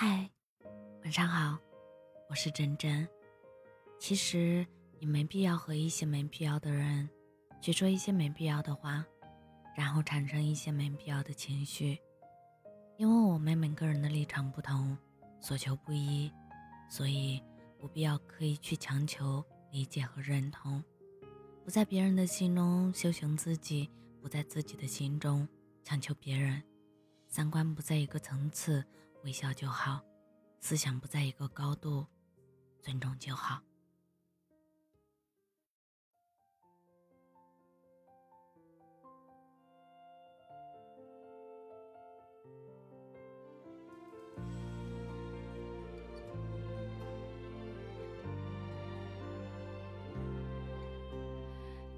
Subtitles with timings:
[0.00, 0.30] 嗨，
[1.02, 1.58] 晚上好，
[2.30, 3.04] 我是真真。
[3.98, 4.64] 其实
[5.00, 7.10] 你没必要和一些没必要的人
[7.60, 9.04] 去说一些没必要的话，
[9.76, 11.98] 然后产生一些没必要的情绪。
[12.96, 14.96] 因为我们每个人的立场不同，
[15.40, 16.32] 所求不一，
[16.88, 17.42] 所以
[17.76, 20.80] 不必要刻意去强求理解和认同。
[21.64, 23.90] 不在别人的心中修行自己，
[24.22, 25.48] 不在自己的心中
[25.82, 26.62] 强求别人。
[27.26, 28.84] 三观不在一个层次，
[29.24, 30.00] 微笑就好；
[30.60, 32.06] 思想不在一个高度，
[32.80, 33.60] 尊重就好。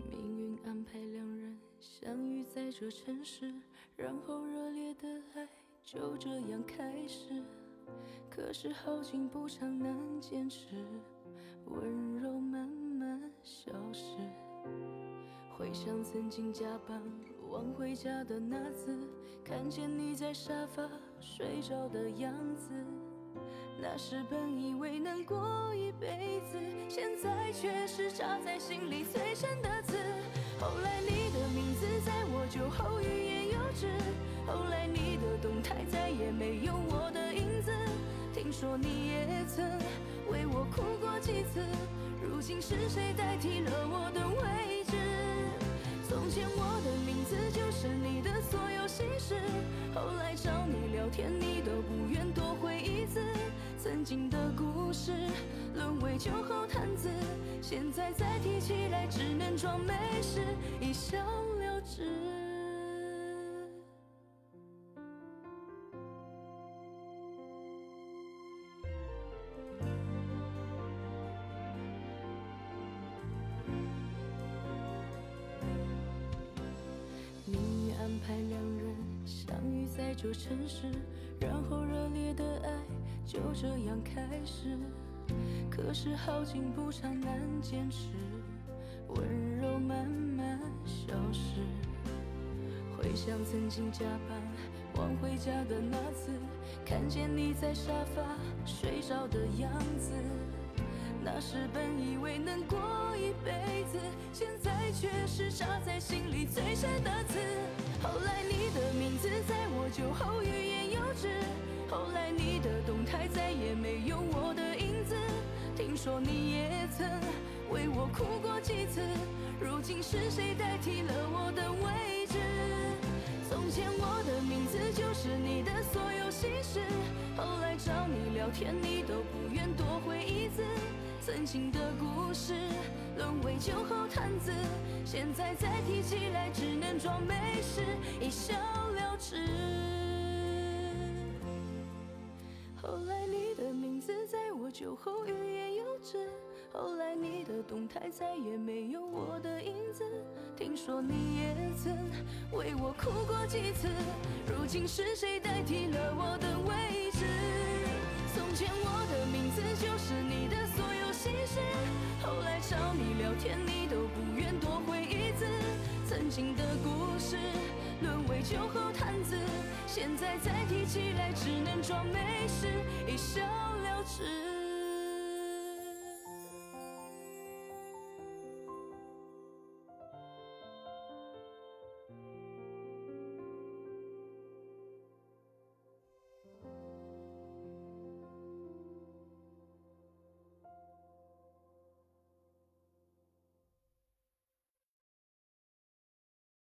[0.09, 3.54] 命运安排两人相遇在这城市，
[3.96, 5.48] 然后热烈的爱
[5.92, 7.42] 就这样开始。
[8.30, 10.76] 可是好景不长，难坚持，
[11.65, 14.15] 温柔慢慢消失。
[15.59, 17.02] 回想曾经加班
[17.50, 18.96] 晚回家的那次，
[19.45, 22.70] 看见你在沙发睡着的样子。
[23.82, 26.56] 那时本以为能过一辈子，
[26.88, 29.96] 现在却是扎在心里最深的刺。
[30.60, 33.20] 后来你的名字在我酒后欲言又止，
[34.51, 37.70] 后来你的动态再也没有我的影子。
[38.34, 39.65] 听说你也曾
[40.29, 41.60] 为我哭过几次，
[42.20, 44.96] 如今是谁代替了我的位置？
[46.09, 49.37] 从前我的名字就是你的所有心事，
[49.95, 53.21] 后来找你聊天，你都不愿多回一字。
[53.78, 55.12] 曾经的故事
[55.76, 57.09] 沦为酒后谈资，
[57.62, 60.43] 现在再提起来只能装没事，
[60.80, 62.29] 一笑了之。
[80.20, 80.86] 遇在这城市，
[81.41, 82.70] 然后热烈的爱
[83.26, 84.76] 就这样开始。
[85.70, 88.08] 可是好景不长，难坚持，
[89.08, 91.60] 温柔慢慢消失。
[92.97, 94.42] 回想曾经加班
[94.97, 96.31] 晚回家的那次，
[96.84, 98.22] 看见你在沙发
[98.66, 100.12] 睡着的样子。
[101.22, 102.78] 那时本以为能过
[103.16, 103.98] 一辈子，
[104.32, 107.38] 现在却是扎在心里最深的刺。
[108.03, 111.28] 后来你的名字在我酒后欲言又止，
[111.91, 115.15] 后来你的动态再也没有我的影子。
[115.77, 117.06] 听说你也曾
[117.71, 119.00] 为我哭过几次，
[119.61, 122.38] 如今是谁代替了我的位置？
[123.49, 126.81] 从前我的名字就是你的所有心事，
[127.37, 130.62] 后来找你聊天，你都不愿多回一字。
[131.33, 132.55] 曾经的故事
[133.17, 134.51] 沦为酒后谈资，
[135.05, 137.83] 现在再提起来只能装没事，
[138.21, 139.37] 一笑了之。
[142.83, 146.29] 后来你的名字在我酒后欲言又止，
[146.73, 150.05] 后来你的动态再也没有我的影子。
[150.57, 151.97] 听说你也曾
[152.51, 153.87] 为我哭过几次，
[154.49, 157.69] 如今是谁代替了我的位置？
[168.01, 169.37] 沦为酒后谈资，
[169.87, 172.67] 现在再提起来只能装没事，
[173.07, 173.50] 一笑。